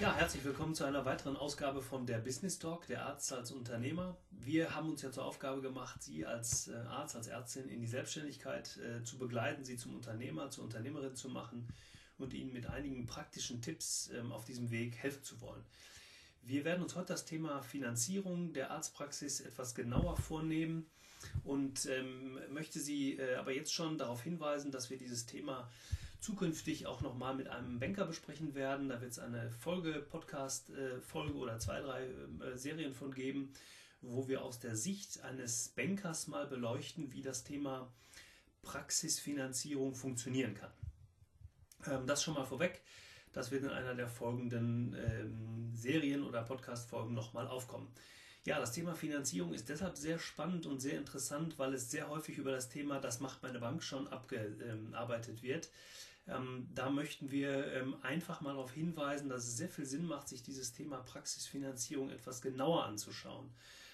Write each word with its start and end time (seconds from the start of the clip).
Ja, 0.00 0.16
herzlich 0.16 0.42
willkommen 0.44 0.74
zu 0.74 0.84
einer 0.84 1.04
weiteren 1.04 1.36
Ausgabe 1.36 1.82
von 1.82 2.06
der 2.06 2.20
Business 2.20 2.58
Talk, 2.58 2.86
der 2.86 3.04
Arzt 3.04 3.34
als 3.34 3.52
Unternehmer. 3.52 4.16
Wir 4.30 4.74
haben 4.74 4.88
uns 4.88 5.02
ja 5.02 5.12
zur 5.12 5.26
Aufgabe 5.26 5.60
gemacht, 5.60 6.02
Sie 6.02 6.24
als 6.24 6.68
äh, 6.68 6.76
Arzt, 6.88 7.16
als 7.16 7.26
Ärztin 7.26 7.68
in 7.68 7.82
die 7.82 7.86
Selbstständigkeit 7.86 8.78
äh, 8.78 9.04
zu 9.04 9.18
begleiten, 9.18 9.62
Sie 9.62 9.76
zum 9.76 9.94
Unternehmer, 9.94 10.48
zur 10.48 10.64
Unternehmerin 10.64 11.16
zu 11.16 11.28
machen 11.28 11.68
und 12.16 12.32
Ihnen 12.32 12.50
mit 12.50 12.64
einigen 12.64 13.04
praktischen 13.04 13.60
Tipps 13.60 14.08
ähm, 14.14 14.32
auf 14.32 14.46
diesem 14.46 14.70
Weg 14.70 14.96
helfen 14.96 15.22
zu 15.22 15.38
wollen. 15.42 15.62
Wir 16.40 16.64
werden 16.64 16.82
uns 16.82 16.96
heute 16.96 17.08
das 17.08 17.26
Thema 17.26 17.60
Finanzierung 17.60 18.54
der 18.54 18.70
Arztpraxis 18.70 19.42
etwas 19.42 19.74
genauer 19.74 20.16
vornehmen 20.16 20.86
und 21.44 21.84
ähm, 21.84 22.38
möchte 22.48 22.80
Sie 22.80 23.18
äh, 23.18 23.34
aber 23.34 23.52
jetzt 23.52 23.74
schon 23.74 23.98
darauf 23.98 24.22
hinweisen, 24.22 24.72
dass 24.72 24.88
wir 24.88 24.96
dieses 24.96 25.26
Thema 25.26 25.70
zukünftig 26.20 26.86
auch 26.86 27.00
nochmal 27.00 27.34
mit 27.34 27.48
einem 27.48 27.80
Banker 27.80 28.04
besprechen 28.04 28.54
werden. 28.54 28.88
Da 28.88 29.00
wird 29.00 29.12
es 29.12 29.18
eine 29.18 29.50
Folge, 29.50 29.94
Podcast-Folge 30.00 31.34
oder 31.34 31.58
zwei, 31.58 31.80
drei 31.80 32.04
äh, 32.04 32.56
Serien 32.56 32.94
von 32.94 33.12
geben, 33.12 33.52
wo 34.02 34.28
wir 34.28 34.42
aus 34.42 34.60
der 34.60 34.76
Sicht 34.76 35.22
eines 35.22 35.70
Bankers 35.70 36.28
mal 36.28 36.46
beleuchten, 36.46 37.12
wie 37.12 37.22
das 37.22 37.44
Thema 37.44 37.90
Praxisfinanzierung 38.62 39.94
funktionieren 39.94 40.54
kann. 40.54 40.72
Ähm, 41.86 42.06
das 42.06 42.22
schon 42.22 42.34
mal 42.34 42.44
vorweg. 42.44 42.82
Das 43.32 43.50
wird 43.50 43.62
in 43.62 43.70
einer 43.70 43.94
der 43.94 44.08
folgenden 44.08 44.94
ähm, 44.94 45.72
Serien 45.74 46.24
oder 46.24 46.42
Podcast-Folgen 46.42 47.14
nochmal 47.14 47.46
aufkommen. 47.46 47.88
Ja, 48.44 48.58
das 48.58 48.72
Thema 48.72 48.94
Finanzierung 48.94 49.52
ist 49.52 49.68
deshalb 49.68 49.96
sehr 49.96 50.18
spannend 50.18 50.66
und 50.66 50.80
sehr 50.80 50.98
interessant, 50.98 51.58
weil 51.58 51.74
es 51.74 51.90
sehr 51.90 52.08
häufig 52.08 52.38
über 52.38 52.50
das 52.50 52.70
Thema, 52.70 52.98
das 52.98 53.20
macht 53.20 53.42
meine 53.42 53.58
Bank 53.58 53.82
schon, 53.82 54.08
abgearbeitet 54.08 55.42
wird. 55.42 55.68
Ähm, 56.30 56.68
da 56.74 56.90
möchten 56.90 57.30
wir 57.30 57.72
ähm, 57.72 57.96
einfach 58.02 58.40
mal 58.40 58.52
darauf 58.52 58.72
hinweisen, 58.72 59.28
dass 59.28 59.46
es 59.46 59.56
sehr 59.56 59.68
viel 59.68 59.84
Sinn 59.84 60.06
macht, 60.06 60.28
sich 60.28 60.42
dieses 60.42 60.72
Thema 60.72 60.98
Praxisfinanzierung 60.98 62.10
etwas 62.10 62.40
genauer 62.40 62.84
anzuschauen. 62.84 63.50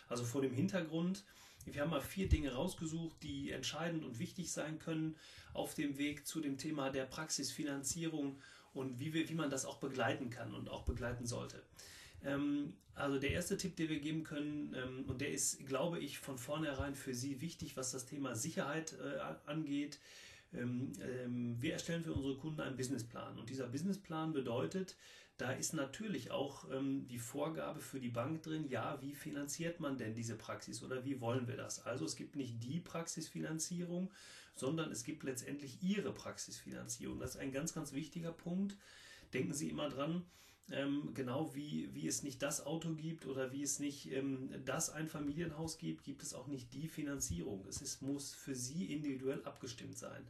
Also 0.08 0.24
vor 0.24 0.42
dem 0.42 0.52
Hintergrund, 0.52 1.24
wir 1.64 1.80
haben 1.80 1.90
mal 1.90 2.00
vier 2.00 2.28
Dinge 2.28 2.52
rausgesucht, 2.52 3.16
die 3.22 3.50
entscheidend 3.50 4.04
und 4.04 4.18
wichtig 4.18 4.52
sein 4.52 4.78
können 4.78 5.16
auf 5.52 5.74
dem 5.74 5.98
Weg 5.98 6.26
zu 6.26 6.40
dem 6.40 6.58
Thema 6.58 6.90
der 6.90 7.06
Praxisfinanzierung 7.06 8.38
und 8.74 9.00
wie, 9.00 9.14
wir, 9.14 9.28
wie 9.28 9.34
man 9.34 9.50
das 9.50 9.64
auch 9.64 9.78
begleiten 9.78 10.30
kann 10.30 10.54
und 10.54 10.68
auch 10.68 10.84
begleiten 10.84 11.26
sollte. 11.26 11.62
Ähm, 12.22 12.74
also 12.94 13.18
der 13.18 13.30
erste 13.30 13.56
Tipp, 13.56 13.76
den 13.76 13.88
wir 13.88 14.00
geben 14.00 14.24
können, 14.24 14.74
ähm, 14.74 15.04
und 15.08 15.20
der 15.20 15.30
ist, 15.30 15.66
glaube 15.66 15.98
ich, 15.98 16.18
von 16.18 16.38
vornherein 16.38 16.94
für 16.94 17.14
Sie 17.14 17.40
wichtig, 17.40 17.76
was 17.76 17.92
das 17.92 18.06
Thema 18.06 18.34
Sicherheit 18.34 18.94
äh, 18.94 19.50
angeht. 19.50 19.98
Ähm, 20.56 20.92
ähm, 21.00 21.56
wir 21.60 21.72
erstellen 21.72 22.02
für 22.02 22.12
unsere 22.12 22.36
Kunden 22.36 22.60
einen 22.60 22.76
Businessplan 22.76 23.38
und 23.38 23.50
dieser 23.50 23.66
Businessplan 23.66 24.32
bedeutet, 24.32 24.96
da 25.38 25.52
ist 25.52 25.74
natürlich 25.74 26.30
auch 26.30 26.70
ähm, 26.72 27.06
die 27.08 27.18
Vorgabe 27.18 27.80
für 27.80 28.00
die 28.00 28.08
Bank 28.08 28.42
drin, 28.42 28.68
ja, 28.68 29.00
wie 29.02 29.14
finanziert 29.14 29.80
man 29.80 29.98
denn 29.98 30.14
diese 30.14 30.34
Praxis 30.34 30.82
oder 30.82 31.04
wie 31.04 31.20
wollen 31.20 31.46
wir 31.46 31.56
das? 31.56 31.84
Also 31.84 32.06
es 32.06 32.16
gibt 32.16 32.36
nicht 32.36 32.62
die 32.62 32.80
Praxisfinanzierung, 32.80 34.10
sondern 34.54 34.90
es 34.90 35.04
gibt 35.04 35.22
letztendlich 35.24 35.82
Ihre 35.82 36.12
Praxisfinanzierung. 36.12 37.18
Das 37.18 37.34
ist 37.34 37.40
ein 37.40 37.52
ganz, 37.52 37.74
ganz 37.74 37.92
wichtiger 37.92 38.32
Punkt. 38.32 38.76
Denken 39.34 39.52
Sie 39.52 39.68
immer 39.68 39.90
dran, 39.90 40.24
ähm, 40.70 41.12
genau 41.14 41.54
wie, 41.54 41.94
wie 41.94 42.08
es 42.08 42.22
nicht 42.22 42.42
das 42.42 42.66
Auto 42.66 42.94
gibt 42.94 43.26
oder 43.26 43.52
wie 43.52 43.62
es 43.62 43.78
nicht 43.78 44.10
ähm, 44.10 44.50
das 44.64 44.90
Einfamilienhaus 44.90 45.78
gibt, 45.78 46.02
gibt 46.04 46.22
es 46.22 46.34
auch 46.34 46.48
nicht 46.48 46.72
die 46.74 46.88
Finanzierung. 46.88 47.64
Es 47.68 47.82
ist, 47.82 48.02
muss 48.02 48.34
für 48.34 48.54
Sie 48.54 48.92
individuell 48.92 49.44
abgestimmt 49.44 49.96
sein. 49.96 50.26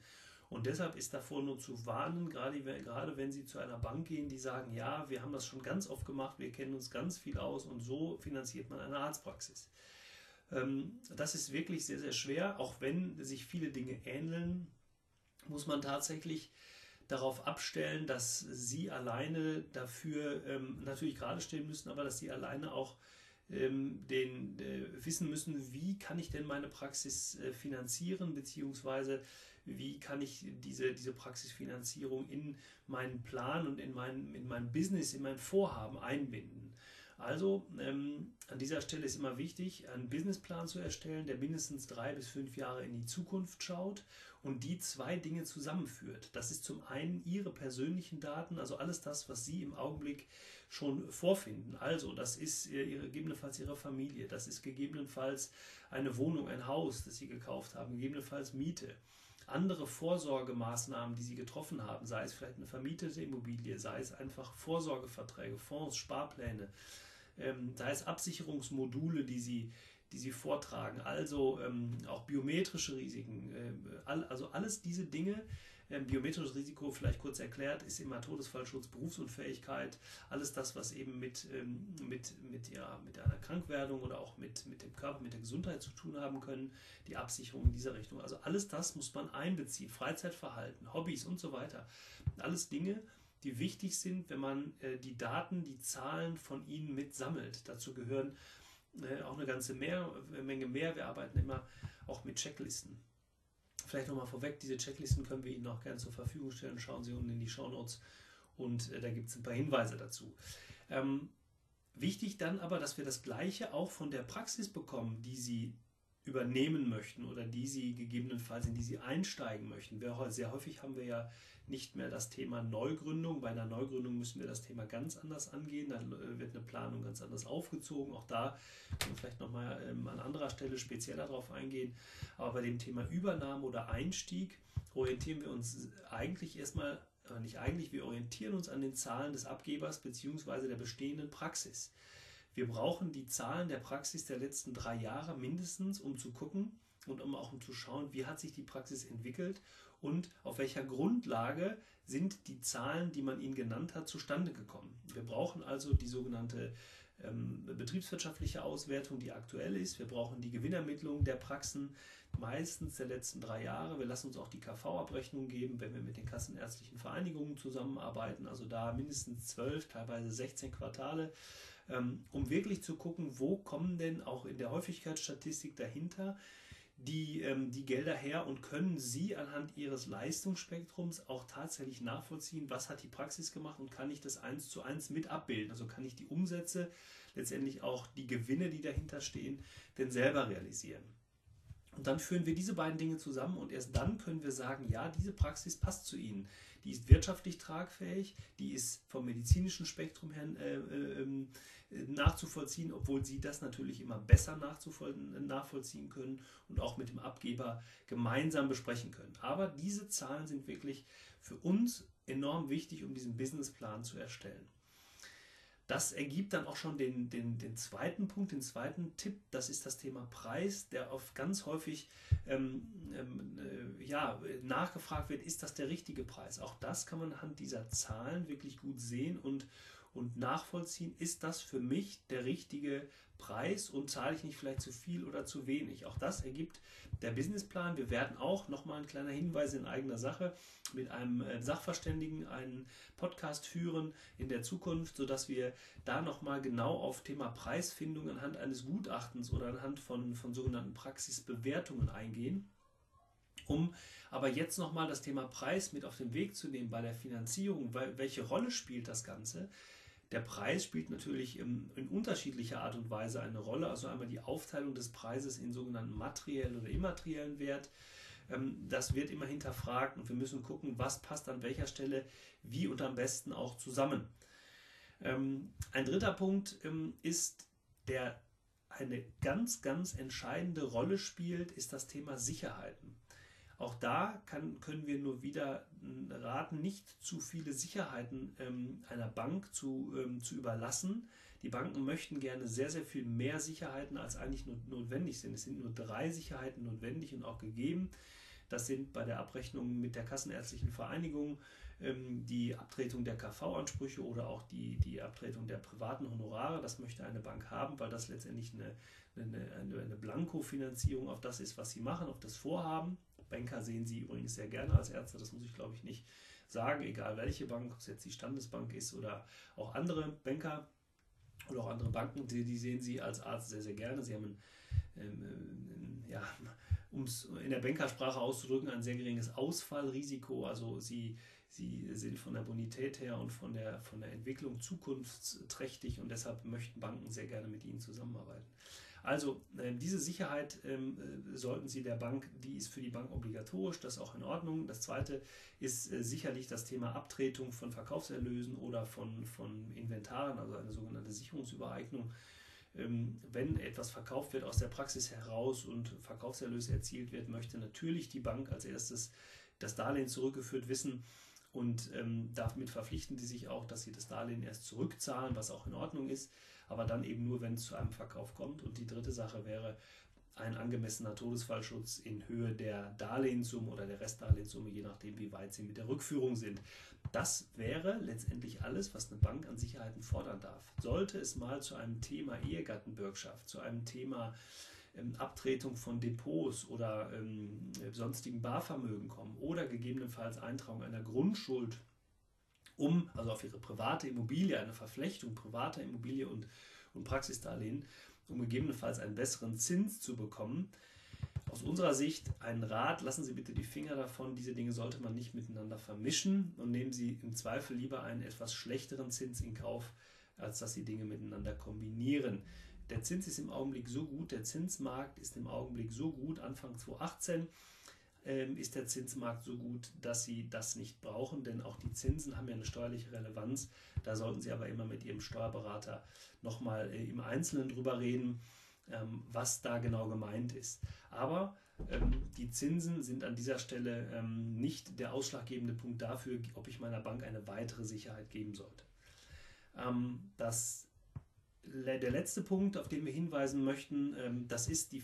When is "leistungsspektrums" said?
180.06-181.28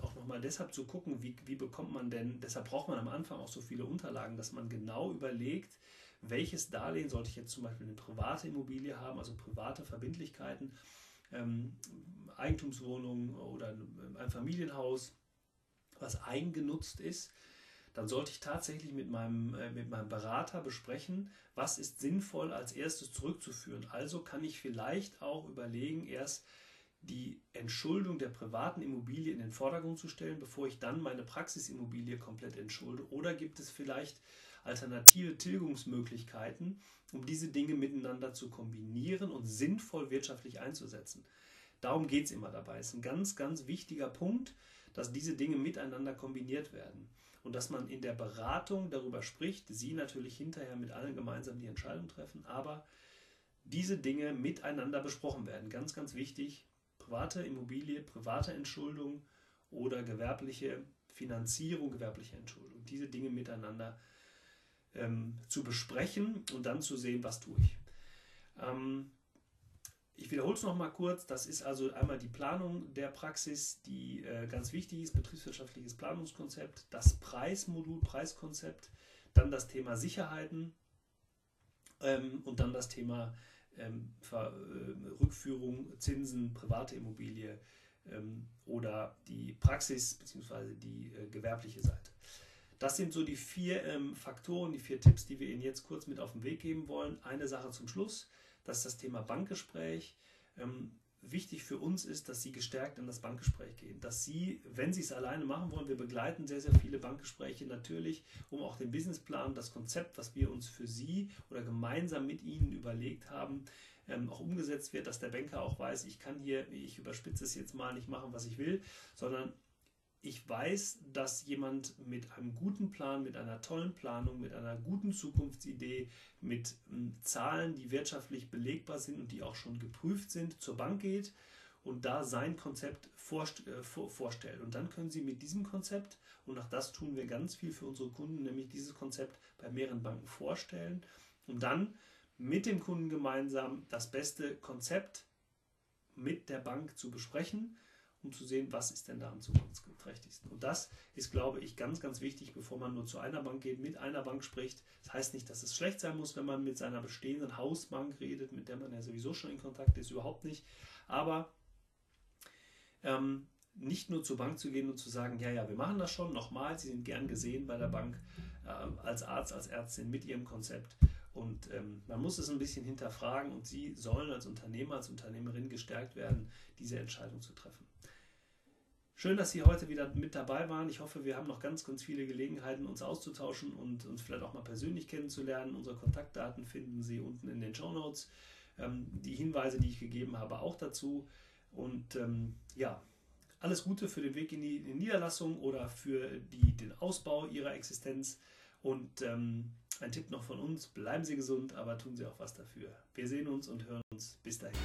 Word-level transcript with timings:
auch 0.00 0.14
nochmal 0.14 0.40
deshalb 0.40 0.72
zu 0.72 0.84
gucken, 0.84 1.22
wie, 1.22 1.36
wie 1.44 1.54
bekommt 1.54 1.92
man 1.92 2.10
denn, 2.10 2.40
deshalb 2.40 2.68
braucht 2.68 2.88
man 2.88 2.98
am 2.98 3.08
Anfang 3.08 3.38
auch 3.38 3.48
so 3.48 3.60
viele 3.60 3.84
Unterlagen, 3.84 4.36
dass 4.36 4.52
man 4.52 4.68
genau 4.68 5.12
überlegt, 5.12 5.76
welches 6.22 6.70
Darlehen 6.70 7.08
sollte 7.08 7.30
ich 7.30 7.36
jetzt 7.36 7.52
zum 7.52 7.62
Beispiel 7.62 7.86
eine 7.86 7.94
private 7.94 8.48
Immobilie 8.48 8.98
haben, 8.98 9.18
also 9.18 9.34
private 9.36 9.84
Verbindlichkeiten, 9.84 10.72
ähm, 11.32 11.76
Eigentumswohnung 12.36 13.34
oder 13.34 13.76
ein 14.18 14.30
Familienhaus, 14.30 15.16
was 15.98 16.22
eigengenutzt 16.22 17.00
ist 17.00 17.32
dann 17.96 18.08
sollte 18.08 18.30
ich 18.30 18.40
tatsächlich 18.40 18.92
mit 18.92 19.10
meinem, 19.10 19.54
äh, 19.54 19.70
mit 19.70 19.88
meinem 19.88 20.10
Berater 20.10 20.60
besprechen, 20.60 21.30
was 21.54 21.78
ist 21.78 21.98
sinnvoll 21.98 22.52
als 22.52 22.72
erstes 22.72 23.10
zurückzuführen. 23.10 23.86
Also 23.90 24.20
kann 24.20 24.44
ich 24.44 24.60
vielleicht 24.60 25.22
auch 25.22 25.48
überlegen, 25.48 26.06
erst 26.06 26.44
die 27.00 27.40
Entschuldung 27.54 28.18
der 28.18 28.28
privaten 28.28 28.82
Immobilie 28.82 29.32
in 29.32 29.38
den 29.38 29.52
Vordergrund 29.52 29.98
zu 29.98 30.08
stellen, 30.08 30.38
bevor 30.38 30.66
ich 30.66 30.78
dann 30.78 31.00
meine 31.00 31.22
Praxisimmobilie 31.22 32.18
komplett 32.18 32.58
entschulde? 32.58 33.10
Oder 33.10 33.32
gibt 33.32 33.60
es 33.60 33.70
vielleicht 33.70 34.20
alternative 34.62 35.38
Tilgungsmöglichkeiten, 35.38 36.82
um 37.12 37.24
diese 37.24 37.48
Dinge 37.48 37.76
miteinander 37.76 38.34
zu 38.34 38.50
kombinieren 38.50 39.30
und 39.30 39.46
sinnvoll 39.46 40.10
wirtschaftlich 40.10 40.60
einzusetzen? 40.60 41.24
Darum 41.80 42.08
geht 42.08 42.26
es 42.26 42.30
immer 42.30 42.50
dabei. 42.50 42.78
Es 42.78 42.88
ist 42.88 42.94
ein 42.94 43.02
ganz, 43.02 43.36
ganz 43.36 43.66
wichtiger 43.66 44.10
Punkt, 44.10 44.54
dass 44.96 45.12
diese 45.12 45.36
Dinge 45.36 45.56
miteinander 45.56 46.14
kombiniert 46.14 46.72
werden 46.72 47.08
und 47.42 47.54
dass 47.54 47.70
man 47.70 47.86
in 47.88 48.00
der 48.00 48.14
Beratung 48.14 48.90
darüber 48.90 49.22
spricht, 49.22 49.68
Sie 49.68 49.92
natürlich 49.92 50.36
hinterher 50.36 50.74
mit 50.74 50.90
allen 50.90 51.14
gemeinsam 51.14 51.60
die 51.60 51.66
Entscheidung 51.66 52.08
treffen, 52.08 52.44
aber 52.46 52.84
diese 53.64 53.98
Dinge 53.98 54.32
miteinander 54.32 55.00
besprochen 55.00 55.46
werden. 55.46 55.68
Ganz, 55.68 55.92
ganz 55.92 56.14
wichtig, 56.14 56.66
private 56.98 57.42
Immobilie, 57.42 58.00
private 58.00 58.52
Entschuldung 58.52 59.22
oder 59.70 60.02
gewerbliche 60.02 60.82
Finanzierung, 61.10 61.90
gewerbliche 61.90 62.36
Entschuldung. 62.36 62.84
Diese 62.86 63.06
Dinge 63.06 63.28
miteinander 63.28 63.98
ähm, 64.94 65.34
zu 65.48 65.62
besprechen 65.62 66.42
und 66.54 66.64
dann 66.64 66.80
zu 66.80 66.96
sehen, 66.96 67.22
was 67.22 67.40
tue 67.40 67.56
ich. 67.60 67.76
Ähm, 68.60 69.10
ich 70.26 70.32
wiederhole 70.32 70.54
es 70.54 70.64
nochmal 70.64 70.90
kurz. 70.90 71.24
Das 71.24 71.46
ist 71.46 71.62
also 71.62 71.92
einmal 71.92 72.18
die 72.18 72.26
Planung 72.26 72.92
der 72.94 73.06
Praxis, 73.06 73.80
die 73.82 74.24
äh, 74.24 74.48
ganz 74.48 74.72
wichtig 74.72 75.02
ist, 75.02 75.14
betriebswirtschaftliches 75.14 75.94
Planungskonzept, 75.94 76.86
das 76.90 77.14
Preismodul, 77.20 78.00
Preiskonzept, 78.00 78.90
dann 79.34 79.52
das 79.52 79.68
Thema 79.68 79.96
Sicherheiten 79.96 80.74
ähm, 82.00 82.42
und 82.44 82.58
dann 82.58 82.72
das 82.72 82.88
Thema 82.88 83.34
ähm, 83.78 84.14
Ver, 84.18 84.52
äh, 84.52 85.22
Rückführung, 85.22 85.96
Zinsen, 86.00 86.52
private 86.54 86.96
Immobilie 86.96 87.60
ähm, 88.10 88.48
oder 88.64 89.16
die 89.28 89.52
Praxis 89.52 90.14
bzw. 90.14 90.74
die 90.74 91.12
äh, 91.14 91.28
gewerbliche 91.28 91.82
Seite. 91.82 92.10
Das 92.78 92.96
sind 92.96 93.12
so 93.12 93.24
die 93.24 93.36
vier 93.36 93.84
ähm, 93.84 94.14
Faktoren, 94.14 94.72
die 94.72 94.78
vier 94.78 95.00
Tipps, 95.00 95.26
die 95.26 95.40
wir 95.40 95.48
Ihnen 95.48 95.62
jetzt 95.62 95.86
kurz 95.86 96.06
mit 96.06 96.20
auf 96.20 96.32
den 96.32 96.42
Weg 96.42 96.60
geben 96.60 96.88
wollen. 96.88 97.22
Eine 97.22 97.48
Sache 97.48 97.70
zum 97.70 97.88
Schluss, 97.88 98.30
das 98.64 98.78
ist 98.78 98.86
das 98.86 98.96
Thema 98.98 99.22
Bankgespräch. 99.22 100.16
Ähm, 100.58 100.92
wichtig 101.22 101.64
für 101.64 101.78
uns 101.78 102.04
ist, 102.04 102.28
dass 102.28 102.42
Sie 102.42 102.52
gestärkt 102.52 102.98
in 102.98 103.06
das 103.06 103.20
Bankgespräch 103.20 103.76
gehen. 103.76 104.00
Dass 104.00 104.24
Sie, 104.24 104.60
wenn 104.64 104.92
Sie 104.92 105.00
es 105.00 105.12
alleine 105.12 105.44
machen 105.44 105.70
wollen, 105.70 105.88
wir 105.88 105.96
begleiten 105.96 106.46
sehr, 106.46 106.60
sehr 106.60 106.74
viele 106.74 106.98
Bankgespräche 106.98 107.66
natürlich, 107.66 108.24
um 108.50 108.60
auch 108.60 108.76
den 108.76 108.90
Businessplan, 108.90 109.54
das 109.54 109.72
Konzept, 109.72 110.18
was 110.18 110.34
wir 110.34 110.50
uns 110.50 110.68
für 110.68 110.86
Sie 110.86 111.30
oder 111.50 111.62
gemeinsam 111.62 112.26
mit 112.26 112.42
Ihnen 112.42 112.72
überlegt 112.72 113.30
haben, 113.30 113.64
ähm, 114.08 114.28
auch 114.30 114.40
umgesetzt 114.40 114.92
wird, 114.92 115.06
dass 115.06 115.18
der 115.18 115.30
Banker 115.30 115.62
auch 115.62 115.78
weiß, 115.78 116.04
ich 116.04 116.18
kann 116.18 116.38
hier, 116.38 116.70
ich 116.70 116.98
überspitze 116.98 117.44
es 117.44 117.54
jetzt 117.54 117.74
mal, 117.74 117.92
nicht 117.94 118.08
machen, 118.08 118.32
was 118.32 118.46
ich 118.46 118.58
will, 118.58 118.82
sondern 119.14 119.52
ich 120.26 120.48
weiß, 120.48 120.98
dass 121.12 121.46
jemand 121.46 121.96
mit 122.06 122.32
einem 122.32 122.54
guten 122.56 122.90
Plan, 122.90 123.22
mit 123.22 123.36
einer 123.36 123.60
tollen 123.62 123.94
Planung, 123.94 124.40
mit 124.40 124.52
einer 124.52 124.76
guten 124.76 125.12
Zukunftsidee, 125.12 126.10
mit 126.40 126.74
ähm, 126.90 127.16
Zahlen, 127.22 127.74
die 127.74 127.90
wirtschaftlich 127.90 128.50
belegbar 128.50 128.98
sind 128.98 129.20
und 129.20 129.30
die 129.30 129.42
auch 129.42 129.54
schon 129.54 129.78
geprüft 129.78 130.30
sind, 130.30 130.60
zur 130.60 130.76
Bank 130.76 131.00
geht 131.00 131.32
und 131.84 132.04
da 132.04 132.24
sein 132.24 132.56
Konzept 132.56 133.08
vorst 133.14 133.66
äh, 133.68 133.82
vor 133.82 134.10
vorstellt. 134.10 134.60
Und 134.60 134.74
dann 134.74 134.90
können 134.90 135.10
Sie 135.10 135.22
mit 135.22 135.42
diesem 135.42 135.62
Konzept, 135.62 136.18
und 136.44 136.58
auch 136.58 136.68
das 136.68 136.92
tun 136.92 137.16
wir 137.16 137.26
ganz 137.26 137.54
viel 137.54 137.72
für 137.72 137.86
unsere 137.86 138.10
Kunden, 138.10 138.42
nämlich 138.42 138.68
dieses 138.68 138.94
Konzept 138.94 139.38
bei 139.58 139.70
mehreren 139.70 140.02
Banken 140.02 140.26
vorstellen 140.26 141.02
und 141.46 141.62
dann 141.62 141.94
mit 142.38 142.66
dem 142.66 142.80
Kunden 142.80 143.08
gemeinsam 143.08 143.86
das 143.88 144.10
beste 144.10 144.56
Konzept 144.56 145.24
mit 146.16 146.48
der 146.48 146.58
Bank 146.58 146.98
zu 146.98 147.10
besprechen 147.10 147.76
um 148.26 148.32
zu 148.32 148.44
sehen, 148.44 148.72
was 148.72 148.90
ist 148.90 149.08
denn 149.08 149.20
da 149.20 149.30
am 149.30 149.40
zukunftsträchtigsten. 149.40 150.50
Und 150.50 150.62
das 150.62 150.90
ist, 151.14 151.30
glaube 151.30 151.60
ich, 151.60 151.76
ganz, 151.76 152.00
ganz 152.00 152.20
wichtig, 152.20 152.54
bevor 152.54 152.78
man 152.78 152.94
nur 152.94 153.06
zu 153.06 153.18
einer 153.18 153.42
Bank 153.42 153.62
geht, 153.62 153.78
mit 153.78 153.96
einer 153.96 154.22
Bank 154.22 154.42
spricht. 154.42 154.82
Das 155.02 155.12
heißt 155.12 155.34
nicht, 155.34 155.48
dass 155.48 155.62
es 155.62 155.74
schlecht 155.74 156.00
sein 156.00 156.16
muss, 156.16 156.36
wenn 156.36 156.44
man 156.44 156.64
mit 156.64 156.76
seiner 156.76 157.00
bestehenden 157.00 157.56
Hausbank 157.56 158.20
redet, 158.20 158.52
mit 158.52 158.68
der 158.68 158.76
man 158.76 158.92
ja 158.92 159.00
sowieso 159.00 159.32
schon 159.32 159.50
in 159.50 159.58
Kontakt 159.58 159.96
ist, 159.96 160.10
überhaupt 160.10 160.44
nicht. 160.44 160.66
Aber 161.06 161.52
ähm, 163.02 163.46
nicht 163.74 164.10
nur 164.10 164.24
zur 164.24 164.36
Bank 164.36 164.58
zu 164.58 164.70
gehen 164.70 164.90
und 164.90 164.98
zu 164.98 165.08
sagen, 165.08 165.38
ja, 165.38 165.50
ja, 165.50 165.68
wir 165.68 165.76
machen 165.76 165.98
das 165.98 166.10
schon, 166.10 166.32
nochmal, 166.32 166.78
Sie 166.78 166.88
sind 166.88 167.04
gern 167.04 167.28
gesehen 167.28 167.66
bei 167.66 167.76
der 167.76 167.88
Bank 167.88 168.20
äh, 168.64 168.68
als 168.68 169.22
Arzt, 169.22 169.52
als 169.52 169.68
Ärztin 169.68 170.10
mit 170.10 170.24
Ihrem 170.24 170.44
Konzept. 170.44 170.96
Und 171.32 171.70
ähm, 171.70 172.02
man 172.06 172.22
muss 172.22 172.38
es 172.38 172.48
ein 172.48 172.58
bisschen 172.58 172.86
hinterfragen 172.86 173.52
und 173.52 173.66
Sie 173.66 173.94
sollen 173.94 174.30
als 174.30 174.46
Unternehmer, 174.46 174.96
als 174.96 175.10
Unternehmerin 175.10 175.68
gestärkt 175.68 176.16
werden, 176.16 176.50
diese 176.78 176.98
Entscheidung 176.98 177.42
zu 177.42 177.52
treffen. 177.52 177.86
Schön, 179.18 179.38
dass 179.38 179.50
Sie 179.50 179.62
heute 179.62 179.88
wieder 179.88 180.14
mit 180.14 180.34
dabei 180.34 180.68
waren. 180.68 180.90
Ich 180.90 181.00
hoffe, 181.00 181.24
wir 181.24 181.38
haben 181.38 181.46
noch 181.46 181.58
ganz, 181.58 181.84
ganz 181.84 182.02
viele 182.02 182.26
Gelegenheiten, 182.26 182.86
uns 182.86 183.00
auszutauschen 183.00 183.72
und 183.72 184.04
uns 184.04 184.20
vielleicht 184.20 184.42
auch 184.42 184.52
mal 184.52 184.62
persönlich 184.62 185.08
kennenzulernen. 185.08 185.74
Unsere 185.74 185.96
Kontaktdaten 185.96 186.66
finden 186.66 187.02
Sie 187.02 187.20
unten 187.20 187.48
in 187.48 187.62
den 187.62 187.74
Show 187.74 187.90
Notes. 187.92 188.28
Ähm, 188.76 189.06
die 189.10 189.34
Hinweise, 189.34 189.80
die 189.80 189.88
ich 189.88 190.00
gegeben 190.00 190.38
habe, 190.38 190.58
auch 190.58 190.74
dazu. 190.74 191.26
Und 191.72 192.14
ähm, 192.16 192.56
ja, 192.74 193.02
alles 193.58 193.84
Gute 193.84 194.06
für 194.06 194.20
den 194.20 194.34
Weg 194.34 194.52
in 194.52 194.60
die, 194.60 194.76
in 194.76 194.84
die 194.84 194.94
Niederlassung 195.06 195.60
oder 195.60 195.88
für 195.88 196.38
die, 196.38 196.76
den 196.76 196.92
Ausbau 196.98 197.46
Ihrer 197.46 197.72
Existenz. 197.72 198.38
Und 198.82 199.22
ähm, 199.22 199.72
ein 200.00 200.12
Tipp 200.12 200.28
noch 200.28 200.44
von 200.44 200.60
uns: 200.60 200.88
Bleiben 200.88 201.24
Sie 201.24 201.36
gesund, 201.36 201.74
aber 201.74 201.96
tun 201.96 202.16
Sie 202.16 202.26
auch 202.26 202.38
was 202.38 202.52
dafür. 202.52 202.94
Wir 203.14 203.26
sehen 203.26 203.48
uns 203.48 203.66
und 203.66 203.86
hören 203.86 204.02
uns. 204.10 204.38
Bis 204.42 204.58
dahin. 204.58 204.76